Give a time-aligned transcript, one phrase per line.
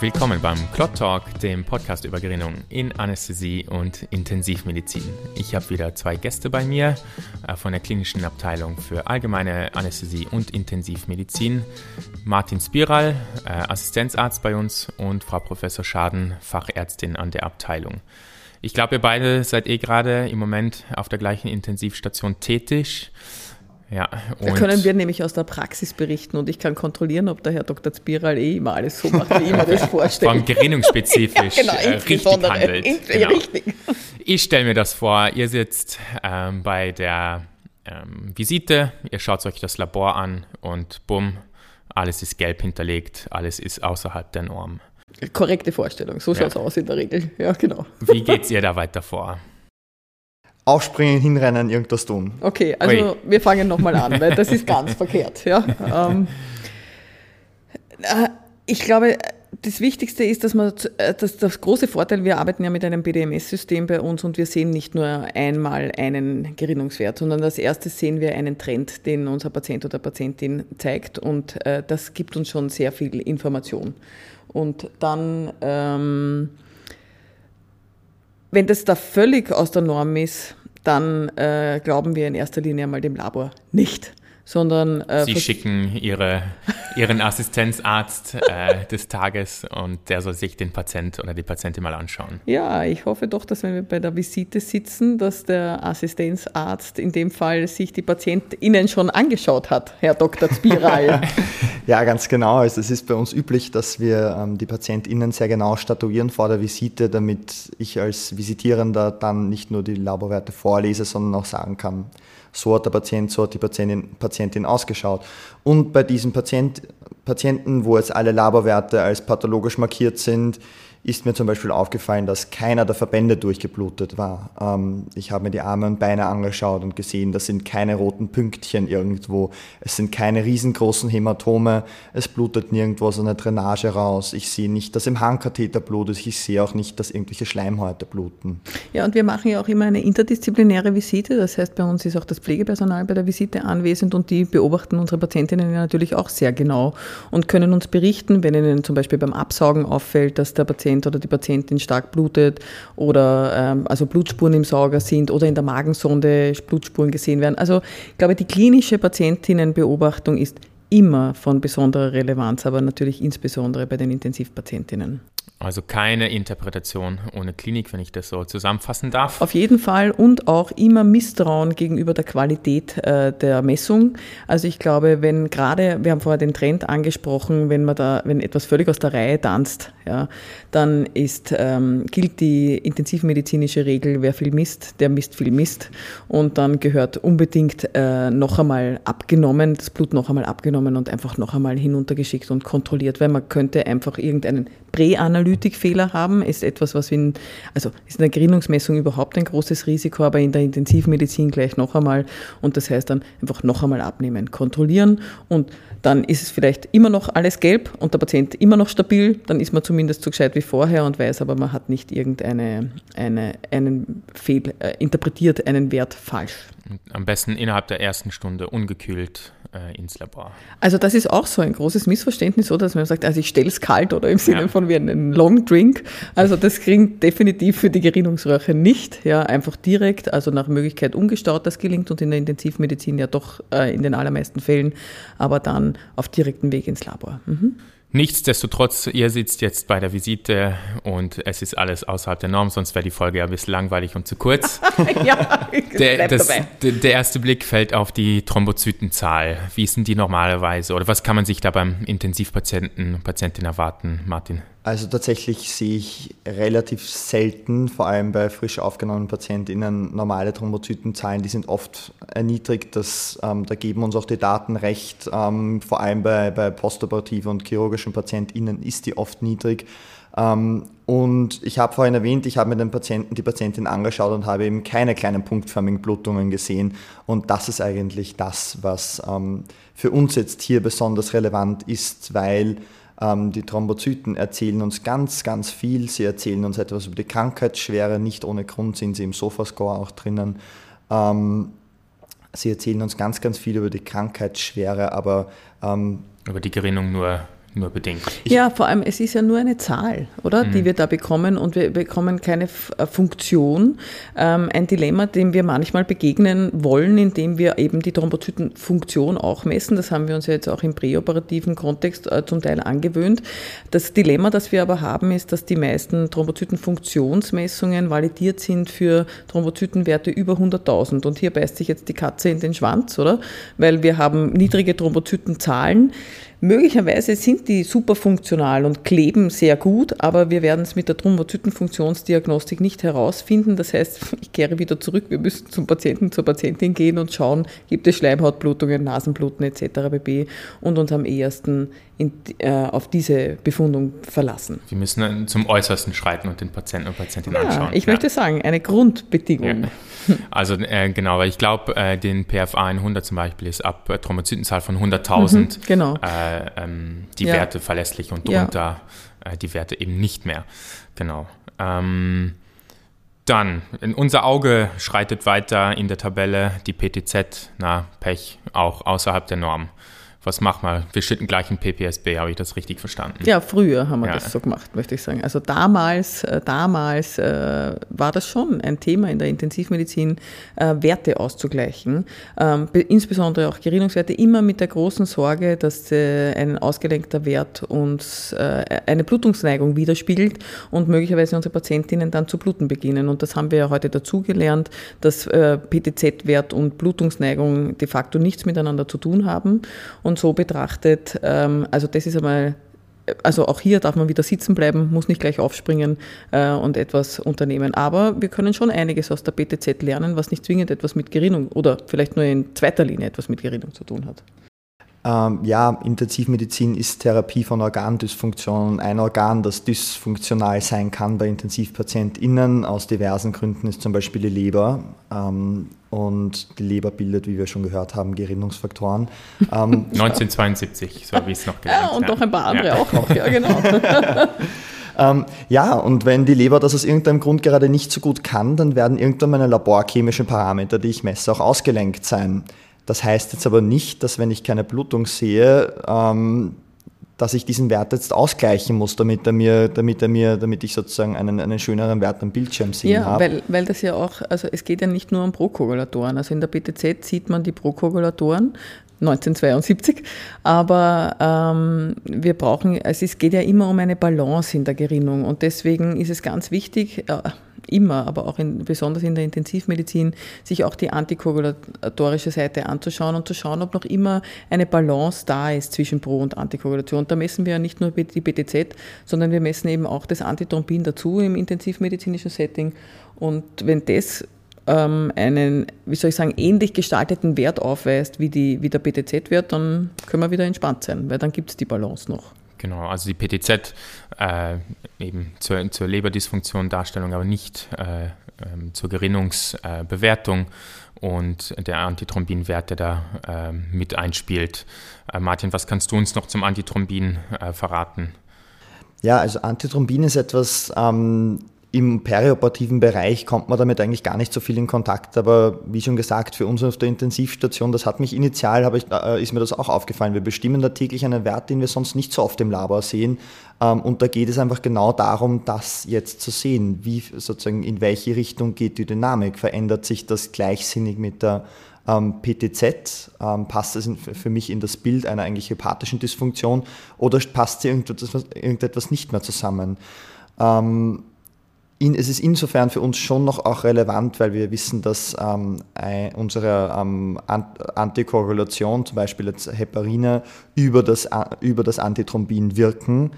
[0.00, 5.02] Willkommen beim Clot Talk, dem Podcast über Gerinnung in Anästhesie und Intensivmedizin.
[5.34, 6.96] Ich habe wieder zwei Gäste bei mir
[7.46, 11.66] äh, von der klinischen Abteilung für allgemeine Anästhesie und Intensivmedizin.
[12.24, 18.00] Martin Spiral, äh, Assistenzarzt bei uns und Frau Professor Schaden, Fachärztin an der Abteilung.
[18.62, 23.10] Ich glaube, ihr beide seid eh gerade im Moment auf der gleichen Intensivstation tätig.
[23.90, 24.08] Ja,
[24.38, 27.64] da können wir nämlich aus der Praxis berichten und ich kann kontrollieren, ob der Herr
[27.64, 27.92] Dr.
[27.92, 30.30] Spiral eh immer alles so macht, wie ich mir das vorstelle.
[30.30, 33.08] Von gerinnungsspezifisch ja, genau, äh, richtig handelt.
[33.08, 33.28] Genau.
[33.28, 33.64] Richtig.
[34.24, 37.46] Ich stelle mir das vor, ihr sitzt ähm, bei der
[37.84, 41.38] ähm, Visite, ihr schaut euch das Labor an und bumm,
[41.92, 44.78] alles ist gelb hinterlegt, alles ist außerhalb der Norm.
[45.32, 47.30] Korrekte Vorstellung, so schaut es aus in der Regel.
[47.38, 47.86] Ja, genau.
[47.98, 49.40] Wie geht es ihr da weiter vor?
[50.70, 52.32] Aufspringen, hinrennen, irgendwas tun.
[52.40, 53.16] Okay, also Ui.
[53.24, 55.44] wir fangen nochmal an, weil das ist ganz verkehrt.
[55.44, 55.64] Ja?
[56.10, 56.28] Ähm,
[58.02, 58.28] äh,
[58.66, 59.18] ich glaube,
[59.62, 63.02] das Wichtigste ist, dass man äh, dass das große Vorteil, wir arbeiten ja mit einem
[63.02, 68.20] BDMS-System bei uns und wir sehen nicht nur einmal einen Gerinnungswert, sondern als erstes sehen
[68.20, 72.68] wir einen Trend, den unser Patient oder Patientin zeigt und äh, das gibt uns schon
[72.68, 73.94] sehr viel Information.
[74.52, 76.50] Und dann ähm,
[78.50, 82.86] wenn das da völlig aus der Norm ist, dann äh, glauben wir in erster Linie
[82.86, 84.12] mal dem Labor nicht
[84.50, 86.42] sondern äh, Sie schicken ihre,
[86.96, 91.94] Ihren Assistenzarzt äh, des Tages und der soll sich den Patient oder die Patientin mal
[91.94, 92.40] anschauen.
[92.46, 97.12] Ja, ich hoffe doch, dass wenn wir bei der Visite sitzen, dass der Assistenzarzt in
[97.12, 100.52] dem Fall sich die PatientInnen schon angeschaut hat, Herr Dr.
[100.52, 101.20] Spiral.
[101.86, 102.56] ja, ganz genau.
[102.56, 106.48] Also es ist bei uns üblich, dass wir ähm, die PatientInnen sehr genau statuieren vor
[106.48, 111.76] der Visite, damit ich als Visitierender dann nicht nur die Laborwerte vorlese, sondern auch sagen
[111.76, 112.06] kann,
[112.52, 115.22] so hat der Patient, so hat die Patientin, Patientin ausgeschaut.
[115.62, 116.82] Und bei diesen Patient,
[117.24, 120.58] Patienten, wo jetzt alle Laborwerte als pathologisch markiert sind,
[121.02, 124.50] ist mir zum Beispiel aufgefallen, dass keiner der Verbände durchgeblutet war.
[124.60, 128.28] Ähm, ich habe mir die Arme und Beine angeschaut und gesehen, das sind keine roten
[128.28, 129.50] Pünktchen irgendwo,
[129.80, 134.34] es sind keine riesengroßen Hämatome, es blutet nirgendwo so eine Drainage raus.
[134.34, 138.60] Ich sehe nicht, dass im Handkatheter blutet, ich sehe auch nicht, dass irgendwelche Schleimhäute bluten.
[138.92, 142.16] Ja, und wir machen ja auch immer eine interdisziplinäre Visite, das heißt, bei uns ist
[142.18, 146.52] auch das Pflegepersonal bei der Visite anwesend und die beobachten unsere Patientinnen natürlich auch sehr
[146.52, 146.92] genau
[147.30, 151.06] und können uns berichten, wenn ihnen zum Beispiel beim Absaugen auffällt, dass der Patient Patient
[151.06, 152.60] oder die Patientin stark blutet
[152.96, 157.56] oder ähm, also Blutspuren im Sauger sind oder in der Magensonde Blutspuren gesehen werden.
[157.56, 157.80] Also
[158.10, 160.58] ich glaube, die klinische Patientinnenbeobachtung ist
[160.90, 165.20] immer von besonderer Relevanz, aber natürlich insbesondere bei den Intensivpatientinnen.
[165.62, 169.42] Also keine Interpretation ohne Klinik, wenn ich das so zusammenfassen darf.
[169.42, 174.14] Auf jeden Fall und auch immer Misstrauen gegenüber der Qualität äh, der Messung.
[174.46, 178.40] Also ich glaube, wenn gerade, wir haben vorher den Trend angesprochen, wenn man da, wenn
[178.40, 180.30] etwas völlig aus der Reihe tanzt, ja,
[180.70, 185.90] dann ist, ähm, gilt die intensivmedizinische Regel, wer viel misst, der misst viel Mist.
[186.26, 191.36] Und dann gehört unbedingt äh, noch einmal abgenommen, das Blut noch einmal abgenommen und einfach
[191.36, 197.10] noch einmal hinuntergeschickt und kontrolliert, weil man könnte einfach irgendeinen Präanalytikfehler haben, ist etwas, was
[197.10, 197.34] in,
[197.74, 201.94] also ist in der Gerinnungsmessung überhaupt ein großes Risiko, aber in der Intensivmedizin gleich noch
[201.94, 202.26] einmal.
[202.60, 205.70] Und das heißt dann einfach noch einmal abnehmen, kontrollieren und
[206.02, 209.60] dann ist es vielleicht immer noch alles gelb und der Patient immer noch stabil, dann
[209.60, 213.54] ist man zumindest so gescheit wie vorher und weiß aber, man hat nicht irgendeine eine,
[213.70, 216.54] einen Fehl, äh, interpretiert einen Wert falsch.
[217.12, 220.52] Am besten innerhalb der ersten Stunde ungekühlt äh, ins Labor.
[220.80, 223.68] Also das ist auch so ein großes Missverständnis, so dass man sagt, also ich stelle
[223.68, 224.68] es kalt oder im Sinne ja.
[224.68, 226.02] von wie einen Long Drink.
[226.34, 229.24] Also das klingt definitiv für die Gerinnungsröhre nicht.
[229.24, 233.60] Ja, einfach direkt, also nach Möglichkeit ungestaut, das gelingt und in der Intensivmedizin ja doch
[233.72, 234.92] äh, in den allermeisten Fällen,
[235.38, 237.40] aber dann auf direktem Weg ins Labor.
[237.46, 237.76] Mhm.
[238.12, 242.94] Nichtsdestotrotz, ihr sitzt jetzt bei der Visite und es ist alles außerhalb der Norm, sonst
[242.96, 244.80] wäre die Folge ja ein bisschen langweilig und zu kurz.
[245.24, 246.50] ja, der, das,
[246.82, 249.58] der erste Blick fällt auf die Thrombozytenzahl.
[249.76, 254.20] Wie ist denn die normalerweise oder was kann man sich da beim Intensivpatienten, Patientin erwarten,
[254.26, 254.62] Martin?
[254.82, 261.50] Also tatsächlich sehe ich relativ selten, vor allem bei frisch aufgenommenen PatientInnen, normale Thrombozytenzahlen, die
[261.50, 262.96] sind oft erniedrigt.
[262.96, 265.28] Das, ähm, da geben uns auch die Daten recht.
[265.30, 269.86] Ähm, vor allem bei, bei postoperativen und chirurgischen PatientInnen ist die oft niedrig.
[270.34, 274.46] Ähm, und ich habe vorhin erwähnt, ich habe mir den Patienten, die Patientin angeschaut und
[274.46, 276.94] habe eben keine kleinen punktförmigen Blutungen gesehen.
[277.26, 282.76] Und das ist eigentlich das, was ähm, für uns jetzt hier besonders relevant ist, weil
[283.20, 286.08] die Thrombozyten erzählen uns ganz, ganz viel.
[286.08, 288.18] Sie erzählen uns etwas über die Krankheitsschwere.
[288.18, 290.56] Nicht ohne Grund sind sie im Sofascore auch drinnen.
[291.10, 291.72] Ähm,
[292.54, 295.50] sie erzählen uns ganz, ganz viel über die Krankheitsschwere, aber
[295.82, 297.40] ähm, über die Gerinnung nur
[297.74, 298.22] nur bedingt.
[298.44, 300.64] Ich ja, vor allem, es ist ja nur eine Zahl, oder?
[300.64, 300.72] Mhm.
[300.72, 303.98] Die wir da bekommen und wir bekommen keine äh, Funktion.
[304.36, 309.96] Ähm, ein Dilemma, dem wir manchmal begegnen wollen, indem wir eben die Thrombozytenfunktion auch messen.
[309.96, 313.42] Das haben wir uns ja jetzt auch im präoperativen Kontext äh, zum Teil angewöhnt.
[313.92, 320.30] Das Dilemma, das wir aber haben, ist, dass die meisten Thrombozytenfunktionsmessungen validiert sind für Thrombozytenwerte
[320.30, 321.24] über 100.000.
[321.24, 323.40] Und hier beißt sich jetzt die Katze in den Schwanz, oder?
[323.78, 326.12] Weil wir haben niedrige Thrombozytenzahlen.
[326.62, 331.16] Möglicherweise sind die super funktional und kleben sehr gut, aber wir werden es mit der
[331.16, 333.76] Thrombozytenfunktionsdiagnostik nicht herausfinden.
[333.76, 337.66] Das heißt, ich kehre wieder zurück, wir müssen zum Patienten, zur Patientin gehen und schauen,
[337.88, 340.10] gibt es Schleimhautblutungen, Nasenbluten etc.
[340.10, 340.46] bb.
[340.82, 344.80] und uns am ehesten in, äh, auf diese Befundung verlassen.
[344.90, 347.88] Wir müssen zum Äußersten schreiten und den Patienten und Patientinnen ja, anschauen.
[347.94, 348.12] Ich ja.
[348.12, 349.84] möchte sagen, eine Grundbedingung.
[349.84, 349.88] Ja.
[350.50, 354.18] Also äh, genau, weil ich glaube, äh, den PFA 100 zum Beispiel ist ab äh,
[354.18, 356.14] Thrombozytenzahl von 100.000 mhm, genau.
[356.50, 359.00] Äh, ähm, die Werte verlässlich und drunter
[359.44, 360.64] äh, die Werte eben nicht mehr.
[361.14, 361.46] Genau.
[361.78, 362.56] Ähm,
[363.44, 363.82] dann,
[364.16, 369.88] unser Auge schreitet weiter in der Tabelle, die PTZ, na, Pech, auch außerhalb der Norm
[370.42, 371.06] was machen wir?
[371.12, 373.44] Wir schütten gleich ein PPSB, habe ich das richtig verstanden?
[373.44, 374.34] Ja, früher haben wir ja.
[374.34, 375.42] das so gemacht, möchte ich sagen.
[375.42, 380.36] Also damals, äh, damals äh, war das schon ein Thema in der Intensivmedizin,
[380.76, 382.24] äh, Werte auszugleichen.
[382.58, 388.54] Ähm, insbesondere auch Gerinnungswerte, immer mit der großen Sorge, dass äh, ein ausgelenkter Wert uns
[388.54, 393.28] äh, eine Blutungsneigung widerspiegelt und möglicherweise unsere Patientinnen dann zu bluten beginnen.
[393.28, 394.88] Und das haben wir ja heute dazugelernt,
[395.20, 399.82] dass äh, PTZ-Wert und Blutungsneigung de facto nichts miteinander zu tun haben.
[400.22, 402.74] Und und so betrachtet, ähm, also das ist einmal
[403.44, 406.16] also auch hier darf man wieder sitzen bleiben, muss nicht gleich aufspringen
[406.50, 407.94] äh, und etwas unternehmen.
[407.94, 411.68] Aber wir können schon einiges aus der BTZ lernen, was nicht zwingend etwas mit Gerinnung
[411.68, 414.42] oder vielleicht nur in zweiter Linie etwas mit Gerinnung zu tun hat.
[415.22, 419.00] Ähm, ja, Intensivmedizin ist Therapie von Organdysfunktionen.
[419.00, 424.48] Ein Organ, das dysfunktional sein kann bei IntensivpatientInnen aus diversen Gründen, ist zum Beispiel die
[424.48, 425.00] Leber.
[425.30, 429.28] Ähm, und die Leber bildet, wie wir schon gehört haben, Gerinnungsfaktoren.
[429.60, 432.10] Ähm, 1972, so habe ich es noch gelernt.
[432.10, 432.94] Ja, und noch ein paar andere ja.
[432.96, 433.68] auch noch, ja, genau.
[435.18, 438.76] Ähm, ja, und wenn die Leber das aus irgendeinem Grund gerade nicht so gut kann,
[438.76, 442.64] dann werden irgendwann meine laborchemischen Parameter, die ich messe, auch ausgelenkt sein.
[443.06, 446.74] Das heißt jetzt aber nicht, dass wenn ich keine Blutung sehe, ähm,
[447.40, 450.92] dass ich diesen Wert jetzt ausgleichen muss, damit er mir, damit er mir, damit ich
[450.92, 453.44] sozusagen einen, einen schöneren Wert am Bildschirm sehen ja, habe.
[453.44, 456.36] Weil, weil das ja auch, also es geht ja nicht nur um Prokoagulatoren.
[456.36, 458.74] Also in der BTZ sieht man die Prokoagulatoren,
[459.20, 460.22] 1972.
[460.64, 465.44] Aber ähm, wir brauchen, also es geht ja immer um eine Balance in der Gerinnung
[465.46, 467.38] und deswegen ist es ganz wichtig, äh,
[467.90, 470.34] immer, aber auch in, besonders in der Intensivmedizin,
[470.64, 475.70] sich auch die antikoagulatorische Seite anzuschauen und zu schauen, ob noch immer eine Balance da
[475.70, 477.26] ist zwischen Pro- und Antikoagulation.
[477.26, 478.94] Da messen wir ja nicht nur die BTZ,
[479.24, 482.92] sondern wir messen eben auch das Antithrombin dazu im intensivmedizinischen Setting.
[483.36, 484.44] Und wenn das
[484.86, 489.72] ähm, einen, wie soll ich sagen, ähnlich gestalteten Wert aufweist wie, die, wie der BTZ-Wert,
[489.72, 492.52] dann können wir wieder entspannt sein, weil dann gibt es die Balance noch.
[492.78, 493.94] Genau, also die PTZ
[494.40, 494.78] äh,
[495.18, 498.30] eben zur, zur Leberdysfunktion Darstellung, aber nicht äh,
[498.66, 504.86] ähm, zur Gerinnungsbewertung äh, und der Antithrombinwert, der da äh, mit einspielt.
[505.32, 508.34] Äh, Martin, was kannst du uns noch zum Antithrombin äh, verraten?
[509.22, 511.58] Ja, also Antithrombin ist etwas, ähm,
[511.92, 516.00] im perioperativen Bereich kommt man damit eigentlich gar nicht so viel in Kontakt, aber wie
[516.00, 519.60] schon gesagt, für uns auf der Intensivstation, das hat mich initial, ich, äh, ist mir
[519.60, 520.32] das auch aufgefallen.
[520.32, 523.38] Wir bestimmen da täglich einen Wert, den wir sonst nicht so oft im Labor sehen.
[523.80, 527.00] Ähm, und da geht es einfach genau darum, das jetzt zu sehen.
[527.02, 529.58] Wie sozusagen, in welche Richtung geht die Dynamik?
[529.58, 531.64] Verändert sich das gleichsinnig mit der
[532.06, 533.32] ähm, PTZ?
[533.40, 536.82] Ähm, passt es für mich in das Bild einer eigentlich hepatischen Dysfunktion
[537.16, 539.96] oder passt sie irgendetwas, irgendetwas nicht mehr zusammen?
[540.58, 545.82] In, es ist insofern für uns schon noch auch relevant, weil wir wissen, dass ähm,
[546.36, 550.42] unsere ähm, Antikoagulation, zum Beispiel jetzt Heparine,
[550.74, 551.26] über das,
[551.60, 553.30] über das Antithrombin wirken.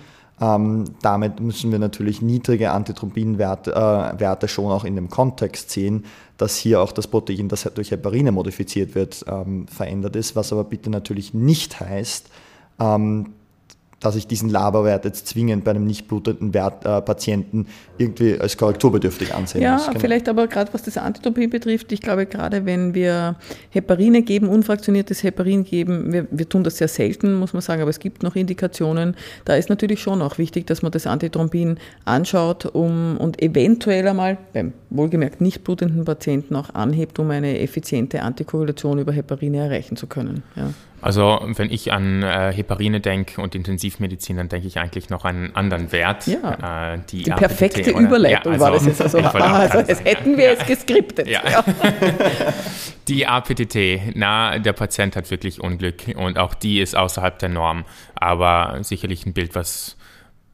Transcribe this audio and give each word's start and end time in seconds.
Ähm, 0.42 0.84
damit 1.02 1.38
müssen 1.38 1.70
wir 1.70 1.78
natürlich 1.78 2.20
niedrige 2.20 2.72
Antithrombinwerte 2.72 3.70
äh, 3.70 4.18
Werte 4.20 4.48
schon 4.48 4.72
auch 4.72 4.82
in 4.82 4.96
dem 4.96 5.08
Kontext 5.08 5.70
sehen, 5.70 6.04
dass 6.36 6.56
hier 6.56 6.80
auch 6.80 6.90
das 6.90 7.06
Protein, 7.06 7.48
das 7.48 7.62
durch 7.74 7.92
Heparine 7.92 8.32
modifiziert 8.32 8.96
wird, 8.96 9.24
ähm, 9.28 9.68
verändert 9.68 10.16
ist, 10.16 10.34
was 10.34 10.52
aber 10.52 10.64
bitte 10.64 10.90
natürlich 10.90 11.32
nicht 11.32 11.78
heißt, 11.78 12.28
ähm, 12.80 13.34
dass 14.02 14.16
ich 14.16 14.26
diesen 14.26 14.50
Laberwert 14.50 15.04
jetzt 15.04 15.28
zwingend 15.28 15.64
bei 15.64 15.70
einem 15.70 15.86
nicht 15.86 16.08
blutenden 16.08 16.52
Wert, 16.52 16.84
äh, 16.84 17.00
Patienten 17.00 17.66
irgendwie 17.98 18.38
als 18.38 18.56
korrekturbedürftig 18.56 19.34
ansehen 19.34 19.62
ja, 19.62 19.74
muss. 19.74 19.86
Ja, 19.86 19.92
genau. 19.92 20.00
vielleicht 20.00 20.28
aber 20.28 20.48
gerade 20.48 20.74
was 20.74 20.82
das 20.82 20.98
Antitopie 20.98 21.46
betrifft, 21.46 21.92
ich 21.92 22.00
glaube 22.00 22.26
gerade 22.26 22.66
wenn 22.66 22.94
wir 22.94 23.36
Heparine 23.70 24.22
geben, 24.22 24.48
unfraktioniertes 24.48 25.22
Heparin 25.22 25.64
geben, 25.64 26.12
wir, 26.12 26.26
wir, 26.30 26.48
tun 26.48 26.64
das 26.64 26.78
sehr 26.78 26.88
selten, 26.88 27.34
muss 27.34 27.52
man 27.52 27.62
sagen, 27.62 27.80
aber 27.80 27.90
es 27.90 28.00
gibt 28.00 28.22
noch 28.22 28.36
Indikationen, 28.36 29.16
da 29.44 29.54
ist 29.54 29.68
natürlich 29.68 30.00
schon 30.00 30.20
auch 30.20 30.38
wichtig, 30.38 30.66
dass 30.66 30.82
man 30.82 30.90
das 30.90 31.06
Antithrombin 31.06 31.78
anschaut 32.04 32.66
um, 32.66 33.16
und 33.18 33.40
eventuell 33.40 34.08
einmal 34.08 34.36
beim 34.52 34.72
wohlgemerkt 34.96 35.40
nicht 35.40 35.64
blutenden 35.64 36.04
Patienten 36.04 36.56
auch 36.56 36.74
anhebt, 36.74 37.18
um 37.18 37.30
eine 37.30 37.58
effiziente 37.60 38.22
Antikoagulation 38.22 38.98
über 38.98 39.12
Heparine 39.12 39.58
erreichen 39.58 39.96
zu 39.96 40.06
können. 40.06 40.42
Ja. 40.56 40.72
Also 41.00 41.40
wenn 41.56 41.72
ich 41.72 41.92
an 41.92 42.22
äh, 42.22 42.52
Heparine 42.52 43.00
denke 43.00 43.40
und 43.40 43.56
Intensivmedizin, 43.56 44.36
dann 44.36 44.48
denke 44.48 44.68
ich 44.68 44.78
eigentlich 44.78 45.10
noch 45.10 45.24
an 45.24 45.36
einen 45.36 45.56
anderen 45.56 45.90
Wert. 45.90 46.28
Ja. 46.28 46.94
Äh, 46.94 47.00
die, 47.10 47.24
die 47.24 47.30
perfekte 47.30 47.92
oder, 47.92 48.00
Überleitung 48.02 48.52
ja, 48.52 48.60
also, 48.60 48.64
war 48.64 48.70
das 48.70 48.86
jetzt. 48.86 49.02
Also, 49.02 49.18
also 49.18 49.78
als 49.78 50.04
hätten 50.04 50.36
wir 50.36 50.52
es 50.52 50.64
geskriptet. 50.64 51.26
Ja. 51.26 51.42
die 53.08 53.26
APTT, 53.26 54.14
na, 54.14 54.60
der 54.60 54.72
Patient 54.74 55.16
hat 55.16 55.28
wirklich 55.32 55.60
Unglück 55.60 56.04
und 56.16 56.38
auch 56.38 56.54
die 56.54 56.80
ist 56.80 56.96
außerhalb 56.96 57.36
der 57.40 57.48
Norm, 57.48 57.84
aber 58.14 58.78
sicherlich 58.82 59.26
ein 59.26 59.32
Bild, 59.32 59.56
was 59.56 59.96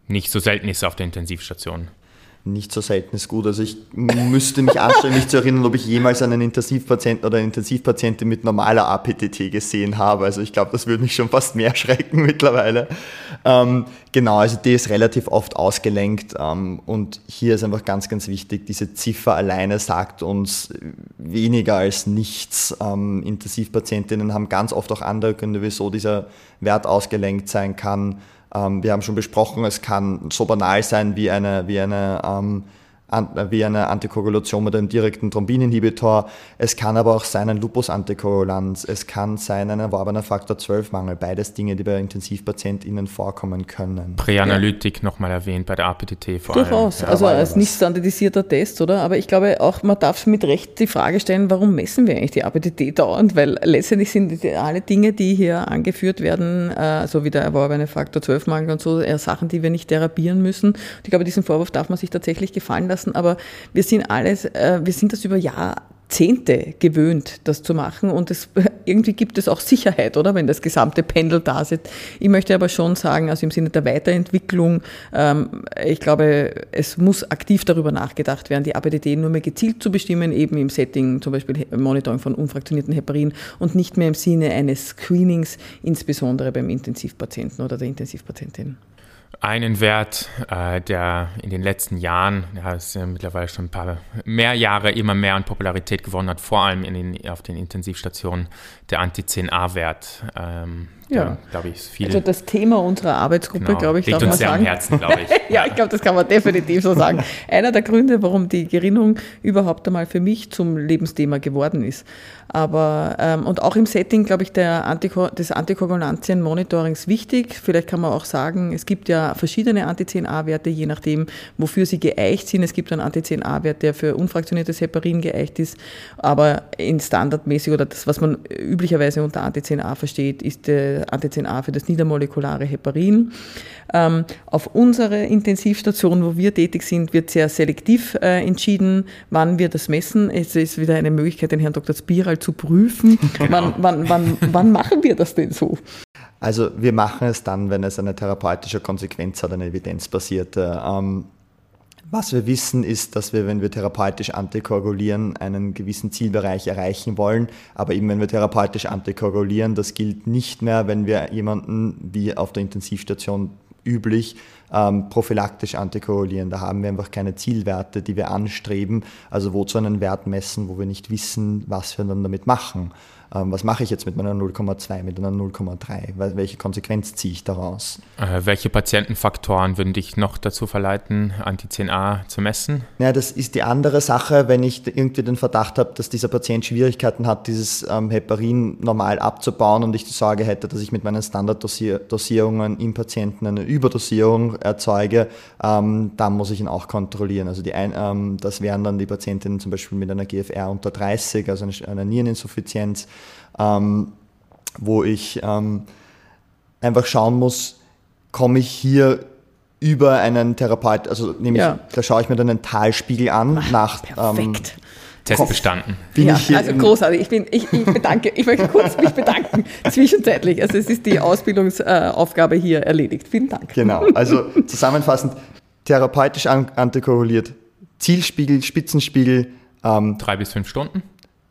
nicht 0.06 0.30
so 0.30 0.38
selten 0.38 0.68
ist 0.68 0.82
auf 0.82 0.96
der 0.96 1.04
Intensivstation 1.04 1.88
nicht 2.52 2.72
so 2.72 2.80
selten 2.80 3.16
ist 3.16 3.28
gut. 3.28 3.46
Also 3.46 3.62
ich 3.62 3.76
müsste 3.92 4.62
mich 4.62 4.80
anstrengen, 4.80 5.14
mich 5.14 5.28
zu 5.28 5.38
erinnern, 5.38 5.64
ob 5.64 5.74
ich 5.74 5.86
jemals 5.86 6.22
einen 6.22 6.40
Intensivpatienten 6.40 7.26
oder 7.26 7.38
eine 7.38 7.46
Intensivpatientin 7.46 8.28
mit 8.28 8.44
normaler 8.44 8.86
APTT 8.88 9.50
gesehen 9.50 9.98
habe. 9.98 10.24
Also 10.24 10.40
ich 10.40 10.52
glaube, 10.52 10.70
das 10.72 10.86
würde 10.86 11.02
mich 11.02 11.14
schon 11.14 11.28
fast 11.28 11.56
mehr 11.56 11.74
schrecken 11.76 12.22
mittlerweile. 12.22 12.88
Ähm, 13.44 13.86
genau, 14.12 14.38
also 14.38 14.56
die 14.62 14.74
ist 14.74 14.88
relativ 14.88 15.28
oft 15.28 15.56
ausgelenkt 15.56 16.34
ähm, 16.38 16.80
und 16.86 17.20
hier 17.28 17.54
ist 17.54 17.64
einfach 17.64 17.84
ganz, 17.84 18.08
ganz 18.08 18.28
wichtig, 18.28 18.66
diese 18.66 18.94
Ziffer 18.94 19.34
alleine 19.34 19.78
sagt 19.78 20.22
uns 20.22 20.70
weniger 21.18 21.76
als 21.76 22.06
nichts. 22.06 22.76
Ähm, 22.80 23.22
Intensivpatientinnen 23.22 24.34
haben 24.34 24.48
ganz 24.48 24.72
oft 24.72 24.90
auch 24.92 25.02
andere 25.02 25.34
Gründe, 25.34 25.62
wieso 25.62 25.90
dieser 25.90 26.26
Wert 26.60 26.86
ausgelenkt 26.86 27.48
sein 27.48 27.76
kann. 27.76 28.18
Ähm, 28.54 28.82
wir 28.82 28.92
haben 28.92 29.02
schon 29.02 29.14
besprochen, 29.14 29.64
es 29.64 29.82
kann 29.82 30.30
so 30.32 30.44
banal 30.44 30.82
sein 30.82 31.16
wie 31.16 31.30
eine, 31.30 31.66
wie 31.68 31.80
eine 31.80 32.22
ähm, 32.24 32.64
wie 33.50 33.64
eine 33.64 33.88
Antikoagulation 33.88 34.64
mit 34.64 34.76
einem 34.76 34.88
direkten 34.90 35.30
Thrombin-Inhibitor. 35.30 36.28
Es 36.58 36.76
kann 36.76 36.98
aber 36.98 37.16
auch 37.16 37.24
sein 37.24 37.48
ein 37.48 37.56
Lupus-Antikoagulanz. 37.56 38.84
Es 38.84 39.06
kann 39.06 39.38
sein 39.38 39.70
ein 39.70 39.80
erworbener 39.80 40.22
Faktor-12-Mangel. 40.22 41.16
Beides 41.16 41.54
Dinge, 41.54 41.74
die 41.74 41.84
bei 41.84 41.98
IntensivpatientInnen 41.98 43.06
vorkommen 43.06 43.66
können. 43.66 44.16
Präanalytik 44.16 44.98
ja. 44.98 45.04
nochmal 45.04 45.30
erwähnt 45.30 45.64
bei 45.64 45.74
der 45.74 45.86
APTT 45.86 46.38
vor 46.40 46.54
Durchaus. 46.54 46.72
allem. 46.74 46.80
Durchaus. 46.80 47.04
Also 47.04 47.26
als 47.26 47.56
nicht 47.56 47.74
standardisierter 47.74 48.46
Test, 48.46 48.80
oder? 48.82 49.00
Aber 49.00 49.16
ich 49.16 49.26
glaube 49.26 49.58
auch, 49.60 49.82
man 49.82 49.98
darf 49.98 50.26
mit 50.26 50.44
Recht 50.44 50.78
die 50.78 50.86
Frage 50.86 51.18
stellen, 51.18 51.48
warum 51.48 51.74
messen 51.74 52.06
wir 52.06 52.14
eigentlich 52.16 52.32
die 52.32 52.44
APTT 52.44 52.98
dauernd? 52.98 53.34
Weil 53.34 53.58
letztendlich 53.62 54.10
sind 54.10 54.44
alle 54.44 54.82
Dinge, 54.82 55.14
die 55.14 55.34
hier 55.34 55.68
angeführt 55.68 56.20
werden, 56.20 56.70
äh, 56.72 57.08
so 57.08 57.24
wie 57.24 57.30
der 57.30 57.40
erworbene 57.40 57.86
Faktor-12-Mangel 57.86 58.70
und 58.72 58.82
so, 58.82 59.00
eher 59.00 59.18
Sachen, 59.18 59.48
die 59.48 59.62
wir 59.62 59.70
nicht 59.70 59.88
therapieren 59.88 60.42
müssen. 60.42 60.72
Und 60.72 60.78
ich 61.04 61.10
glaube, 61.10 61.24
diesen 61.24 61.42
Vorwurf 61.42 61.70
darf 61.70 61.88
man 61.88 61.96
sich 61.96 62.10
tatsächlich 62.10 62.52
gefallen 62.52 62.86
lassen 62.86 62.97
lassen, 62.98 63.14
aber 63.14 63.36
wir 63.72 63.82
sind 63.82 64.10
alles, 64.10 64.44
äh, 64.44 64.80
wir 64.82 64.92
sind 64.92 65.12
das 65.12 65.24
über 65.24 65.36
Jahrzehnte 65.36 66.74
gewöhnt, 66.78 67.40
das 67.44 67.62
zu 67.62 67.74
machen 67.74 68.10
und 68.10 68.30
es, 68.30 68.48
irgendwie 68.84 69.12
gibt 69.12 69.38
es 69.38 69.48
auch 69.48 69.60
Sicherheit, 69.60 70.16
oder, 70.16 70.34
wenn 70.34 70.46
das 70.46 70.60
gesamte 70.62 71.02
Pendel 71.02 71.40
da 71.40 71.64
sitzt. 71.64 71.90
Ich 72.18 72.28
möchte 72.28 72.54
aber 72.54 72.68
schon 72.68 72.96
sagen, 72.96 73.30
also 73.30 73.44
im 73.46 73.50
Sinne 73.50 73.70
der 73.70 73.84
Weiterentwicklung, 73.84 74.82
ähm, 75.12 75.62
ich 75.84 76.00
glaube, 76.00 76.66
es 76.72 76.96
muss 76.98 77.30
aktiv 77.30 77.64
darüber 77.64 77.92
nachgedacht 77.92 78.50
werden, 78.50 78.64
die 78.64 78.74
APDD 78.74 79.16
nur 79.16 79.30
mehr 79.30 79.40
gezielt 79.40 79.82
zu 79.82 79.92
bestimmen, 79.92 80.32
eben 80.32 80.56
im 80.56 80.70
Setting 80.70 81.22
zum 81.22 81.32
Beispiel 81.32 81.66
Monitoring 81.76 82.18
von 82.18 82.34
unfraktionierten 82.34 82.92
Heparin 82.92 83.32
und 83.58 83.74
nicht 83.74 83.96
mehr 83.96 84.08
im 84.08 84.14
Sinne 84.14 84.50
eines 84.52 84.88
Screenings, 84.88 85.58
insbesondere 85.82 86.50
beim 86.52 86.68
Intensivpatienten 86.68 87.64
oder 87.64 87.76
der 87.76 87.88
Intensivpatientin 87.88 88.76
einen 89.40 89.80
Wert, 89.80 90.28
äh, 90.50 90.80
der 90.80 91.28
in 91.42 91.50
den 91.50 91.62
letzten 91.62 91.96
Jahren, 91.96 92.44
ja, 92.56 92.72
ist 92.72 92.94
ja 92.94 93.06
mittlerweile 93.06 93.48
schon 93.48 93.66
ein 93.66 93.70
paar 93.70 93.98
mehr 94.24 94.54
Jahre 94.54 94.90
immer 94.90 95.14
mehr 95.14 95.34
an 95.34 95.44
Popularität 95.44 96.02
gewonnen 96.02 96.28
hat, 96.28 96.40
vor 96.40 96.60
allem 96.60 96.82
den, 96.82 97.28
auf 97.28 97.42
den 97.42 97.56
Intensivstationen, 97.56 98.48
der 98.90 99.00
Anti-10A-Wert. 99.00 100.24
Ähm, 100.36 100.88
ja, 101.10 101.38
glaube 101.50 101.68
ich, 101.68 101.80
viel. 101.80 102.06
Also 102.06 102.20
das 102.20 102.44
Thema 102.44 102.76
unserer 102.76 103.14
Arbeitsgruppe, 103.14 103.64
genau, 103.64 103.78
glaube 103.78 104.00
ich, 104.00 104.06
liegt 104.06 104.20
darf 104.20 104.22
uns 104.24 104.32
man 104.32 104.38
sehr 104.38 104.48
sagen. 104.48 104.60
am 104.60 104.66
Herzen, 104.66 104.98
glaube 104.98 105.20
ich. 105.22 105.28
ja, 105.48 105.64
ich 105.66 105.74
glaube, 105.74 105.88
das 105.88 106.02
kann 106.02 106.14
man 106.14 106.28
definitiv 106.28 106.82
so 106.82 106.94
sagen. 106.94 107.24
Einer 107.48 107.72
der 107.72 107.80
Gründe, 107.80 108.22
warum 108.22 108.50
die 108.50 108.68
Gerinnung 108.68 109.18
überhaupt 109.42 109.86
einmal 109.86 110.04
für 110.04 110.20
mich 110.20 110.50
zum 110.50 110.76
Lebensthema 110.76 111.38
geworden 111.38 111.82
ist. 111.82 112.06
Aber 112.48 113.16
ähm, 113.18 113.46
und 113.46 113.62
auch 113.62 113.76
im 113.76 113.86
Setting, 113.86 114.24
glaube 114.24 114.42
ich, 114.42 114.52
der 114.52 114.84
Antiko 114.84 115.28
des 115.28 115.50
Antikoagulantien-Monitorings 115.50 117.08
wichtig. 117.08 117.54
Vielleicht 117.54 117.88
kann 117.88 118.00
man 118.00 118.12
auch 118.12 118.26
sagen, 118.26 118.72
es 118.74 118.84
gibt 118.84 119.08
ja 119.08 119.17
verschiedene 119.34 119.86
Anti-10A-Werte, 119.86 120.70
je 120.70 120.86
nachdem, 120.86 121.26
wofür 121.56 121.86
sie 121.86 122.00
geeicht 122.00 122.48
sind. 122.48 122.62
Es 122.62 122.72
gibt 122.72 122.92
einen 122.92 123.00
Anti-10A-Wert, 123.00 123.82
der 123.82 123.94
für 123.94 124.16
unfraktioniertes 124.16 124.80
Heparin 124.80 125.20
geeicht 125.20 125.58
ist, 125.58 125.76
aber 126.16 126.62
in 126.76 127.00
standardmäßig 127.00 127.72
oder 127.72 127.86
das, 127.86 128.06
was 128.06 128.20
man 128.20 128.38
üblicherweise 128.48 129.22
unter 129.22 129.42
Anti-10A 129.42 129.94
versteht, 129.94 130.42
ist 130.42 130.66
der 130.66 131.12
Anti-10A 131.12 131.62
für 131.62 131.72
das 131.72 131.88
niedermolekulare 131.88 132.64
Heparin. 132.64 133.32
Ähm, 133.92 134.24
auf 134.46 134.66
unserer 134.74 135.22
Intensivstation, 135.22 136.22
wo 136.24 136.36
wir 136.36 136.52
tätig 136.52 136.82
sind, 136.82 137.12
wird 137.12 137.30
sehr 137.30 137.48
selektiv 137.48 138.16
äh, 138.20 138.44
entschieden, 138.46 139.04
wann 139.30 139.58
wir 139.58 139.68
das 139.68 139.88
messen. 139.88 140.30
Es 140.30 140.54
ist 140.56 140.78
wieder 140.78 140.96
eine 140.96 141.10
Möglichkeit, 141.10 141.52
den 141.52 141.60
Herrn 141.60 141.72
Dr. 141.72 141.94
Spiral 141.94 142.38
zu 142.38 142.52
prüfen. 142.52 143.18
Genau. 143.38 143.72
Wann, 143.78 144.08
wann, 144.08 144.08
wann, 144.08 144.36
wann 144.52 144.72
machen 144.72 145.02
wir 145.02 145.14
das 145.14 145.34
denn 145.34 145.52
so? 145.52 145.78
Also 146.40 146.70
wir 146.76 146.92
machen 146.92 147.28
es 147.28 147.42
dann, 147.42 147.70
wenn 147.70 147.82
es 147.84 147.98
eine 147.98 148.14
therapeutische 148.14 148.80
Konsequenz 148.80 149.42
hat, 149.42 149.52
eine 149.52 149.66
evidenzbasierte. 149.66 150.82
Ähm, 150.84 151.24
was 152.10 152.32
wir 152.32 152.46
wissen, 152.46 152.84
ist, 152.84 153.16
dass 153.16 153.34
wir, 153.34 153.46
wenn 153.46 153.60
wir 153.60 153.70
therapeutisch 153.70 154.30
antikoagulieren, 154.30 155.36
einen 155.36 155.74
gewissen 155.74 156.10
Zielbereich 156.10 156.66
erreichen 156.66 157.18
wollen. 157.18 157.48
Aber 157.74 157.92
eben, 157.92 158.08
wenn 158.08 158.20
wir 158.20 158.28
therapeutisch 158.28 158.86
antikoagulieren, 158.86 159.74
das 159.74 159.92
gilt 159.92 160.26
nicht 160.26 160.62
mehr, 160.62 160.86
wenn 160.86 161.04
wir 161.04 161.32
jemanden 161.32 162.10
wie 162.12 162.34
auf 162.34 162.52
der 162.52 162.62
Intensivstation 162.62 163.50
üblich 163.84 164.36
ähm, 164.72 165.08
prophylaktisch 165.08 165.74
antikoagulieren. 165.74 166.50
Da 166.50 166.60
haben 166.60 166.82
wir 166.82 166.88
einfach 166.88 167.10
keine 167.10 167.34
Zielwerte, 167.34 168.02
die 168.02 168.16
wir 168.16 168.30
anstreben. 168.30 169.04
Also 169.30 169.52
wo 169.52 169.64
zu 169.64 169.78
einen 169.78 170.00
Wert 170.00 170.26
messen, 170.26 170.68
wo 170.68 170.78
wir 170.78 170.86
nicht 170.86 171.10
wissen, 171.10 171.64
was 171.66 171.98
wir 171.98 172.04
dann 172.04 172.22
damit 172.22 172.46
machen 172.46 172.92
ähm, 173.34 173.52
was 173.52 173.64
mache 173.64 173.82
ich 173.82 173.90
jetzt 173.90 174.06
mit 174.06 174.16
meiner 174.16 174.32
0,2, 174.32 175.02
mit 175.02 175.18
einer 175.18 175.30
0,3? 175.30 176.14
Welche 176.16 176.56
Konsequenz 176.56 177.14
ziehe 177.14 177.32
ich 177.32 177.44
daraus? 177.44 178.00
Äh, 178.16 178.40
welche 178.44 178.70
Patientenfaktoren 178.70 179.76
würden 179.76 179.92
dich 179.92 180.16
noch 180.16 180.38
dazu 180.38 180.66
verleiten, 180.66 181.34
Anti-10A 181.44 182.26
zu 182.28 182.40
messen? 182.40 182.84
Ja, 182.98 183.12
das 183.12 183.30
ist 183.30 183.54
die 183.54 183.62
andere 183.62 184.00
Sache, 184.00 184.48
wenn 184.48 184.62
ich 184.62 184.86
irgendwie 184.86 185.22
den 185.22 185.36
Verdacht 185.36 185.78
habe, 185.78 185.92
dass 185.94 186.08
dieser 186.08 186.28
Patient 186.28 186.64
Schwierigkeiten 186.64 187.26
hat, 187.26 187.46
dieses 187.46 187.86
ähm, 187.88 188.10
Heparin 188.10 188.78
normal 188.80 189.18
abzubauen 189.18 189.82
und 189.82 189.94
ich 189.94 190.04
die 190.04 190.12
Sorge 190.12 190.44
hätte, 190.44 190.68
dass 190.68 190.80
ich 190.80 190.92
mit 190.92 191.04
meinen 191.04 191.22
Standarddosierungen 191.22 192.78
im 192.78 192.94
Patienten 192.94 193.46
eine 193.46 193.62
Überdosierung 193.62 194.56
erzeuge, 194.64 195.28
ähm, 195.62 196.12
dann 196.16 196.34
muss 196.34 196.50
ich 196.50 196.60
ihn 196.60 196.68
auch 196.68 196.88
kontrollieren. 196.88 197.48
Also 197.48 197.62
die 197.62 197.74
ein, 197.74 197.92
ähm, 197.96 198.36
das 198.40 198.60
wären 198.60 198.84
dann 198.84 198.98
die 198.98 199.06
Patientinnen 199.06 199.60
zum 199.60 199.70
Beispiel 199.70 199.98
mit 199.98 200.10
einer 200.10 200.26
GFR 200.26 200.70
unter 200.70 200.90
30, 200.90 201.48
also 201.48 201.64
einer 201.64 201.88
eine 201.88 202.04
Niereninsuffizienz 202.04 203.06
ähm, 203.58 204.12
wo 204.78 205.04
ich 205.04 205.40
ähm, 205.42 205.82
einfach 206.80 207.06
schauen 207.06 207.34
muss, 207.34 207.80
komme 208.30 208.58
ich 208.58 208.70
hier 208.70 209.24
über 209.80 210.18
einen 210.18 210.56
Therapeut, 210.56 211.08
also 211.08 211.34
nämlich, 211.38 211.60
ja. 211.60 211.78
da 211.92 212.02
schaue 212.02 212.20
ich 212.22 212.28
mir 212.28 212.36
dann 212.36 212.50
einen 212.50 212.62
Talspiegel 212.62 213.28
an 213.30 213.58
Ach, 213.58 213.70
nach 213.70 214.02
ähm, 214.08 214.14
perfekt. 214.14 214.74
Ähm, 214.76 214.82
Test 215.28 215.48
bestanden. 215.48 215.96
ja, 216.16 216.38
also 216.54 216.72
großartig. 216.74 217.20
Ich, 217.20 217.28
bin, 217.28 217.46
ich, 217.50 217.72
ich 217.72 217.84
bedanke, 217.84 218.32
ich 218.34 218.46
möchte 218.46 218.68
kurz 218.68 218.96
mich 218.96 219.10
bedanken, 219.10 219.64
zwischenzeitlich. 219.90 220.60
Also 220.62 220.78
es 220.78 220.88
ist 220.88 221.06
die 221.06 221.20
Ausbildungsaufgabe 221.20 222.56
hier 222.56 222.80
erledigt. 222.80 223.28
Vielen 223.28 223.48
Dank. 223.48 223.72
Genau, 223.74 224.06
also 224.14 224.44
zusammenfassend, 224.66 225.34
therapeutisch 225.84 226.46
antikoaguliert, 226.46 227.52
Zielspiegel, 227.98 228.62
Spitzenspiegel. 228.62 229.48
Ähm, 229.84 230.18
Drei 230.18 230.36
bis 230.36 230.52
fünf 230.52 230.68
Stunden 230.68 231.02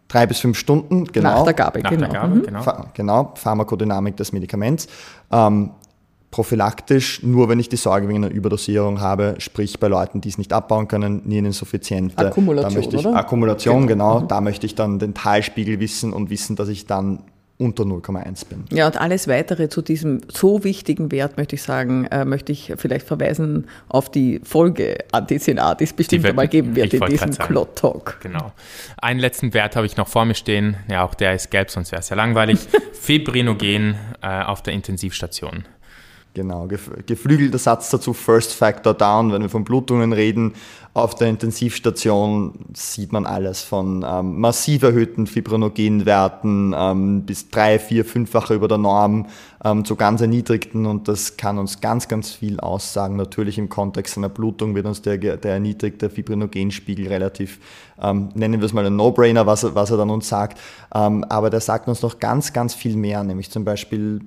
drei 0.07 0.25
bis 0.25 0.39
fünf 0.39 0.57
Stunden, 0.57 1.05
genau. 1.05 1.39
Nach 1.39 1.43
der 1.43 1.53
Gabe, 1.53 1.81
Nach 1.81 1.89
genau. 1.89 2.07
Der 2.10 2.22
Gabe, 2.22 2.36
mhm. 2.36 2.43
genau. 2.43 2.86
genau. 2.93 3.34
Pharmakodynamik 3.36 4.15
des 4.17 4.31
Medikaments. 4.31 4.88
Ähm, 5.31 5.72
prophylaktisch, 6.38 7.24
nur 7.24 7.50
wenn 7.50 7.60
ich 7.60 7.67
die 7.67 7.77
Sorge 7.77 8.08
wegen 8.08 8.24
einer 8.24 8.32
Überdosierung 8.32 9.01
habe, 9.01 9.34
sprich 9.39 9.79
bei 9.79 9.88
Leuten, 9.88 10.22
die 10.22 10.29
es 10.29 10.38
nicht 10.38 10.53
abbauen 10.53 10.88
können, 10.88 11.24
Niereninsuffiziente. 11.25 12.15
Akkumulation, 12.15 12.74
da 12.74 12.79
möchte 12.79 12.96
ich, 12.96 13.08
oder? 13.08 13.17
Akkumulation, 13.17 13.88
genau. 13.88 14.13
genau. 14.13 14.24
Mhm. 14.25 14.27
Da 14.27 14.41
möchte 14.41 14.67
ich 14.67 14.75
dann 14.75 15.00
den 15.00 15.15
Talspiegel 15.15 15.79
wissen 15.79 16.13
und 16.13 16.29
wissen, 16.29 16.56
dass 16.56 16.70
ich 16.70 16.86
dann 16.86 17.24
unter 17.58 17.86
0,1 17.86 18.48
bin. 18.48 18.65
Ja, 18.72 18.86
und 18.86 19.01
alles 19.01 19.27
weitere 19.27 19.67
zu 19.67 19.82
diesem 19.82 20.22
so 20.32 20.63
wichtigen 20.63 21.12
Wert, 21.12 21.38
möchte 21.38 21.56
ich 21.56 21.63
sagen, 21.63 22.06
äh, 22.06 22.24
möchte 22.24 22.51
ich 22.51 22.72
vielleicht 22.77 23.08
verweisen 23.08 23.65
auf 23.89 24.12
die 24.12 24.39
Folge 24.44 25.00
Anti-10A, 25.12 25.74
die 25.74 25.86
es 25.86 25.94
bestimmt 25.94 26.24
die 26.24 26.29
einmal 26.29 26.48
geben 26.48 26.75
wird 26.75 26.94
in 26.94 27.03
diesem 27.08 27.32
Clot 27.32 27.75
Talk. 27.75 28.20
Genau. 28.22 28.51
Einen 29.01 29.20
letzten 29.20 29.56
Wert 29.56 29.75
habe 29.75 29.88
ich 29.88 29.98
noch 29.98 30.08
vor 30.08 30.25
mir 30.25 30.36
stehen. 30.36 30.77
Ja, 30.88 31.03
auch 31.03 31.15
der 31.15 31.34
ist 31.34 31.50
gelb, 31.50 31.72
sonst 31.72 31.91
wäre 31.91 32.01
es 32.01 32.10
ja 32.10 32.15
langweilig. 32.15 32.60
Fibrinogen 32.94 33.96
äh, 34.22 34.44
auf 34.44 34.62
der 34.62 34.74
Intensivstation. 34.74 35.63
Genau, 36.38 36.67
geflügelter 37.08 37.58
Satz 37.58 37.89
dazu, 37.89 38.13
First 38.13 38.53
Factor 38.53 38.94
Down, 38.94 39.32
wenn 39.32 39.41
wir 39.41 39.50
von 39.50 39.63
Blutungen 39.63 40.13
reden. 40.13 40.53
Auf 40.94 41.15
der 41.15 41.29
Intensivstation 41.29 42.53
sieht 42.75 43.12
man 43.12 43.25
alles 43.25 43.63
von 43.63 44.06
ähm, 44.08 44.39
massiv 44.39 44.84
erhöhten 44.84 45.25
Fibrinogenwerten 45.25 46.75
ähm, 46.77 47.24
bis 47.24 47.50
drei, 47.50 47.79
vier, 47.79 48.06
fünffache 48.06 48.53
über 48.53 48.67
der 48.67 48.77
Norm 48.77 49.25
ähm, 49.65 49.84
zu 49.84 49.96
ganz 49.96 50.22
erniedrigten 50.22 50.86
und 50.86 51.08
das 51.08 51.38
kann 51.38 51.58
uns 51.58 51.82
ganz, 51.82 52.08
ganz 52.08 52.29
viel 52.29 52.60
aussagen. 52.60 53.15
Natürlich 53.15 53.58
im 53.58 53.67
Kontext 53.67 54.15
einer 54.15 54.29
Blutung 54.29 54.75
wird 54.75 54.86
uns 54.86 55.01
der, 55.01 55.17
der 55.17 55.53
erniedrigte 55.53 56.12
Fibrinogenspiegel 56.12 57.08
relativ, 57.08 57.58
ähm, 58.00 58.29
nennen 58.36 58.60
wir 58.60 58.65
es 58.67 58.74
mal 58.74 58.86
ein 58.86 58.96
No-Brainer, 58.96 59.48
was, 59.48 59.74
was 59.74 59.89
er 59.89 59.98
dann 59.98 60.12
uns 60.12 60.29
sagt, 60.29 60.60
ähm, 60.94 61.24
aber 61.29 61.50
der 61.50 61.62
sagt 61.62 61.88
uns 61.88 62.03
noch 62.03 62.20
ganz, 62.20 62.53
ganz 62.53 62.75
viel 62.75 62.96
mehr, 62.96 63.24
nämlich 63.24 63.50
zum 63.50 63.65
Beispiel 63.65 64.22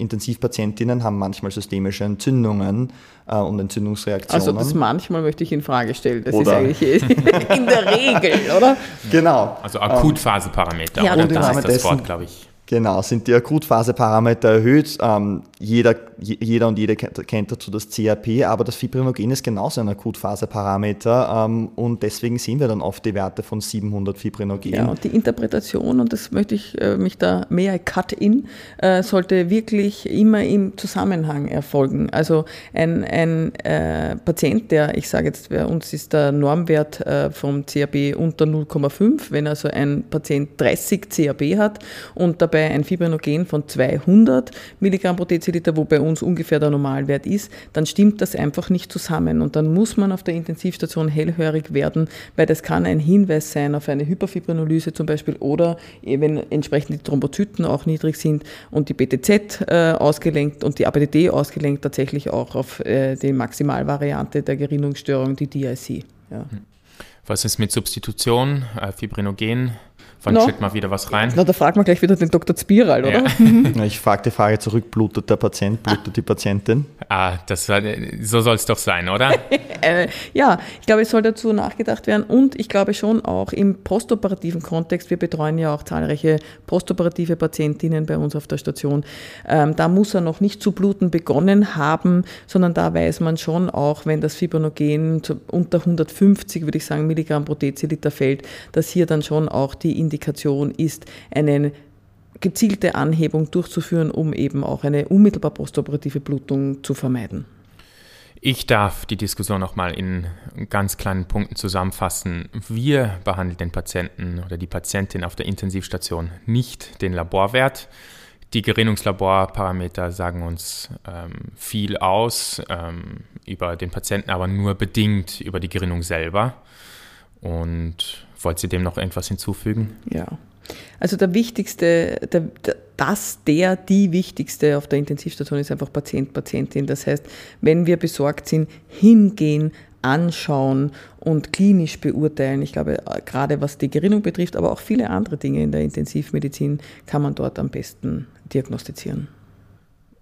Intensivpatientinnen 0.00 1.04
haben 1.04 1.18
manchmal 1.18 1.52
systemische 1.52 2.04
Entzündungen 2.04 2.92
äh, 3.26 3.36
und 3.36 3.60
Entzündungsreaktionen. 3.60 4.40
Also 4.40 4.52
das 4.52 4.74
manchmal 4.74 5.22
möchte 5.22 5.44
ich 5.44 5.52
in 5.52 5.62
Frage 5.62 5.94
stellen. 5.94 6.24
Das 6.24 6.34
oder 6.34 6.60
ist 6.60 6.82
eigentlich 6.82 7.02
in 7.56 7.66
der 7.66 7.86
Regel, 7.86 8.40
oder? 8.56 8.76
Genau. 9.10 9.58
Also 9.62 9.80
Akutphaseparameter, 9.80 11.02
ja, 11.02 11.14
oder? 11.14 11.26
das 11.26 11.56
ist 11.56 11.68
das 11.68 11.84
Wort, 11.84 12.04
glaube 12.04 12.24
ich. 12.24 12.49
Genau, 12.70 13.02
sind 13.02 13.26
die 13.26 13.34
Akutphaseparameter 13.34 14.48
erhöht. 14.48 14.96
Ähm, 15.02 15.42
jeder, 15.58 15.96
jeder 16.20 16.68
und 16.68 16.78
jede 16.78 16.94
kennt 16.94 17.50
dazu 17.50 17.68
das 17.68 17.88
CRP, 17.90 18.44
aber 18.44 18.62
das 18.62 18.76
Fibrinogen 18.76 19.32
ist 19.32 19.42
genauso 19.42 19.80
ein 19.80 19.88
Akutphaseparameter 19.88 21.46
ähm, 21.46 21.70
und 21.74 22.04
deswegen 22.04 22.38
sehen 22.38 22.60
wir 22.60 22.68
dann 22.68 22.80
oft 22.80 23.04
die 23.04 23.12
Werte 23.12 23.42
von 23.42 23.60
700 23.60 24.16
Fibrinogen. 24.16 24.72
Ja, 24.72 24.86
und 24.86 25.02
die 25.02 25.08
Interpretation, 25.08 25.98
und 25.98 26.12
das 26.12 26.30
möchte 26.30 26.54
ich 26.54 26.80
äh, 26.80 26.96
mich 26.96 27.18
da 27.18 27.44
mehr 27.48 27.76
cut 27.80 28.12
in, 28.12 28.46
äh, 28.78 29.02
sollte 29.02 29.50
wirklich 29.50 30.08
immer 30.08 30.44
im 30.44 30.78
Zusammenhang 30.78 31.48
erfolgen. 31.48 32.08
Also 32.10 32.44
ein, 32.72 33.02
ein 33.02 33.52
äh, 33.64 34.14
Patient, 34.14 34.70
der, 34.70 34.96
ich 34.96 35.08
sage 35.08 35.26
jetzt, 35.26 35.48
bei 35.48 35.66
uns 35.66 35.92
ist 35.92 36.12
der 36.12 36.30
Normwert 36.30 37.00
äh, 37.00 37.32
vom 37.32 37.66
CRP 37.66 38.14
unter 38.16 38.44
0,5, 38.44 39.22
wenn 39.30 39.48
also 39.48 39.66
ein 39.66 40.04
Patient 40.08 40.50
30 40.56 41.10
CRP 41.10 41.58
hat 41.58 41.80
und 42.14 42.40
dabei 42.40 42.59
bei 42.60 42.70
ein 42.70 42.84
Fibrinogen 42.84 43.46
von 43.46 43.66
200 43.66 44.50
Milligramm 44.80 45.16
pro 45.16 45.24
Deziliter, 45.24 45.76
wo 45.78 45.84
bei 45.84 45.98
uns 45.98 46.20
ungefähr 46.20 46.60
der 46.60 46.68
Normalwert 46.68 47.26
ist, 47.26 47.50
dann 47.72 47.86
stimmt 47.86 48.20
das 48.20 48.36
einfach 48.36 48.68
nicht 48.68 48.92
zusammen. 48.92 49.40
Und 49.40 49.56
dann 49.56 49.72
muss 49.72 49.96
man 49.96 50.12
auf 50.12 50.22
der 50.22 50.34
Intensivstation 50.34 51.08
hellhörig 51.08 51.72
werden, 51.72 52.08
weil 52.36 52.44
das 52.44 52.62
kann 52.62 52.84
ein 52.84 52.98
Hinweis 52.98 53.52
sein 53.52 53.74
auf 53.74 53.88
eine 53.88 54.06
Hyperfibrinolyse 54.06 54.92
zum 54.92 55.06
Beispiel 55.06 55.36
oder 55.36 55.78
wenn 56.02 56.50
entsprechend 56.50 57.00
die 57.00 57.02
Thrombozyten 57.02 57.64
auch 57.64 57.86
niedrig 57.86 58.16
sind 58.16 58.44
und 58.70 58.90
die 58.90 58.94
BTZ 58.94 59.62
äh, 59.66 59.92
ausgelenkt 59.92 60.62
und 60.62 60.78
die 60.78 60.86
ABDD 60.86 61.30
ausgelenkt 61.30 61.82
tatsächlich 61.82 62.28
auch 62.28 62.54
auf 62.54 62.80
äh, 62.80 63.16
die 63.16 63.32
Maximalvariante 63.32 64.42
der 64.42 64.56
Gerinnungsstörung, 64.56 65.34
die 65.34 65.46
DIC. 65.46 66.04
Ja. 66.30 66.44
Was 67.26 67.44
ist 67.46 67.58
mit 67.58 67.72
Substitution, 67.72 68.64
äh, 68.78 68.92
Fibrinogen? 68.92 69.72
Wann 70.22 70.34
no. 70.34 70.42
steht 70.42 70.60
mal 70.60 70.74
wieder 70.74 70.90
was 70.90 71.12
rein? 71.12 71.32
Na, 71.34 71.44
da 71.44 71.52
fragt 71.54 71.76
man 71.76 71.84
gleich 71.84 72.02
wieder 72.02 72.14
den 72.14 72.28
Dr. 72.28 72.54
Spiral, 72.56 73.04
oder? 73.04 73.24
Ja. 73.24 73.84
ich 73.84 73.98
frage 73.98 74.22
die 74.24 74.30
Frage 74.30 74.58
zurück, 74.58 74.90
blutet 74.90 75.30
der 75.30 75.36
Patient, 75.36 75.82
blutet 75.82 76.14
die 76.14 76.22
Patientin? 76.22 76.84
Ah, 77.08 77.38
das, 77.46 77.70
so 78.20 78.40
soll 78.40 78.54
es 78.54 78.66
doch 78.66 78.76
sein, 78.76 79.08
oder? 79.08 79.32
äh, 79.80 80.08
ja, 80.34 80.58
ich 80.78 80.86
glaube, 80.86 81.02
es 81.02 81.10
soll 81.10 81.22
dazu 81.22 81.54
nachgedacht 81.54 82.06
werden 82.06 82.24
und 82.24 82.58
ich 82.60 82.68
glaube 82.68 82.92
schon 82.92 83.24
auch 83.24 83.52
im 83.52 83.82
postoperativen 83.82 84.60
Kontext, 84.60 85.08
wir 85.08 85.16
betreuen 85.16 85.56
ja 85.56 85.74
auch 85.74 85.84
zahlreiche 85.84 86.38
postoperative 86.66 87.36
Patientinnen 87.36 88.04
bei 88.04 88.18
uns 88.18 88.36
auf 88.36 88.46
der 88.46 88.58
Station, 88.58 89.04
ähm, 89.48 89.74
da 89.74 89.88
muss 89.88 90.12
er 90.12 90.20
noch 90.20 90.40
nicht 90.40 90.62
zu 90.62 90.72
bluten 90.72 91.10
begonnen 91.10 91.76
haben, 91.76 92.24
sondern 92.46 92.74
da 92.74 92.92
weiß 92.92 93.20
man 93.20 93.38
schon 93.38 93.70
auch, 93.70 94.04
wenn 94.04 94.20
das 94.20 94.34
Fibrinogen 94.34 95.22
unter 95.50 95.78
150, 95.78 96.64
würde 96.64 96.76
ich 96.76 96.84
sagen, 96.84 97.06
Milligramm 97.06 97.46
pro 97.46 97.54
Deziliter 97.54 98.10
fällt, 98.10 98.42
dass 98.72 98.90
hier 98.90 99.06
dann 99.06 99.22
schon 99.22 99.48
auch 99.48 99.74
die 99.74 99.98
Indikation 100.10 100.72
ist, 100.72 101.06
eine 101.30 101.72
gezielte 102.40 102.96
Anhebung 102.96 103.50
durchzuführen, 103.50 104.10
um 104.10 104.32
eben 104.32 104.64
auch 104.64 104.82
eine 104.82 105.08
unmittelbar 105.08 105.52
postoperative 105.52 106.20
Blutung 106.20 106.82
zu 106.82 106.94
vermeiden. 106.94 107.44
Ich 108.42 108.66
darf 108.66 109.04
die 109.04 109.16
Diskussion 109.16 109.60
nochmal 109.60 109.92
in 109.92 110.26
ganz 110.70 110.96
kleinen 110.96 111.26
Punkten 111.26 111.56
zusammenfassen. 111.56 112.48
Wir 112.68 113.18
behandeln 113.22 113.58
den 113.58 113.70
Patienten 113.70 114.42
oder 114.44 114.56
die 114.56 114.66
Patientin 114.66 115.24
auf 115.24 115.36
der 115.36 115.46
Intensivstation 115.46 116.30
nicht 116.46 117.02
den 117.02 117.12
Laborwert. 117.12 117.88
Die 118.54 118.62
Gerinnungslaborparameter 118.62 120.10
sagen 120.10 120.42
uns 120.42 120.88
ähm, 121.06 121.52
viel 121.54 121.98
aus 121.98 122.62
ähm, 122.70 123.24
über 123.46 123.76
den 123.76 123.90
Patienten, 123.90 124.30
aber 124.30 124.48
nur 124.48 124.74
bedingt 124.74 125.40
über 125.42 125.60
die 125.60 125.68
Gerinnung 125.68 126.02
selber. 126.02 126.54
Und 127.42 128.26
wollt 128.42 128.62
ihr 128.62 128.68
dem 128.68 128.82
noch 128.82 128.96
irgendwas 128.96 129.28
hinzufügen? 129.28 129.96
Ja. 130.10 130.26
Also 130.98 131.16
der 131.16 131.34
wichtigste, 131.34 132.20
der, 132.32 132.44
das, 132.96 133.38
der, 133.46 133.76
die 133.76 134.12
wichtigste 134.12 134.76
auf 134.76 134.86
der 134.86 134.98
Intensivstation 134.98 135.58
ist 135.58 135.70
einfach 135.70 135.92
Patient, 135.92 136.32
Patientin. 136.32 136.86
Das 136.86 137.06
heißt, 137.06 137.24
wenn 137.60 137.86
wir 137.86 137.96
besorgt 137.96 138.48
sind, 138.48 138.68
hingehen, 138.88 139.72
anschauen 140.02 140.92
und 141.18 141.52
klinisch 141.52 142.00
beurteilen. 142.00 142.62
Ich 142.62 142.72
glaube, 142.72 142.98
gerade 143.24 143.60
was 143.60 143.78
die 143.78 143.90
Gerinnung 143.90 144.22
betrifft, 144.22 144.56
aber 144.56 144.72
auch 144.72 144.80
viele 144.80 145.10
andere 145.10 145.36
Dinge 145.36 145.62
in 145.62 145.72
der 145.72 145.82
Intensivmedizin 145.82 146.80
kann 147.06 147.22
man 147.22 147.34
dort 147.34 147.58
am 147.58 147.68
besten 147.68 148.26
diagnostizieren. 148.52 149.28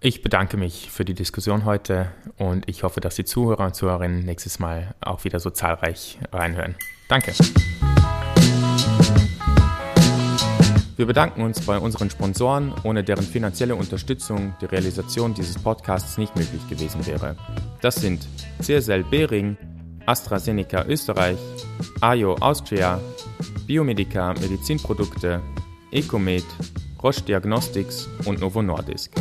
Ich 0.01 0.21
bedanke 0.21 0.55
mich 0.55 0.89
für 0.89 1.03
die 1.03 1.13
Diskussion 1.13 1.65
heute 1.65 2.07
und 2.37 2.69
ich 2.69 2.83
hoffe, 2.83 3.01
dass 3.01 3.15
die 3.15 3.25
Zuhörer 3.25 3.65
und 3.65 3.75
Zuhörerinnen 3.75 4.23
nächstes 4.23 4.59
Mal 4.59 4.95
auch 5.01 5.25
wieder 5.25 5.41
so 5.41 5.49
zahlreich 5.49 6.19
reinhören. 6.31 6.75
Danke. 7.09 7.33
Wir 10.99 11.05
bedanken 11.05 11.43
uns 11.43 11.61
bei 11.61 11.79
unseren 11.79 12.09
Sponsoren, 12.09 12.73
ohne 12.83 13.05
deren 13.05 13.23
finanzielle 13.23 13.73
Unterstützung 13.73 14.53
die 14.59 14.65
Realisation 14.65 15.33
dieses 15.33 15.57
Podcasts 15.57 16.17
nicht 16.17 16.35
möglich 16.35 16.67
gewesen 16.67 17.07
wäre. 17.07 17.37
Das 17.79 17.95
sind 17.95 18.27
CSL 18.61 19.05
Behring, 19.05 19.55
AstraZeneca 20.05 20.83
Österreich, 20.89 21.37
AIO 22.01 22.35
Austria, 22.41 22.99
Biomedica 23.65 24.33
Medizinprodukte, 24.41 25.41
Ecomed, 25.93 26.43
Roche 27.01 27.21
Diagnostics 27.21 28.09
und 28.25 28.41
Novo 28.41 28.61
Nordisk. 28.61 29.13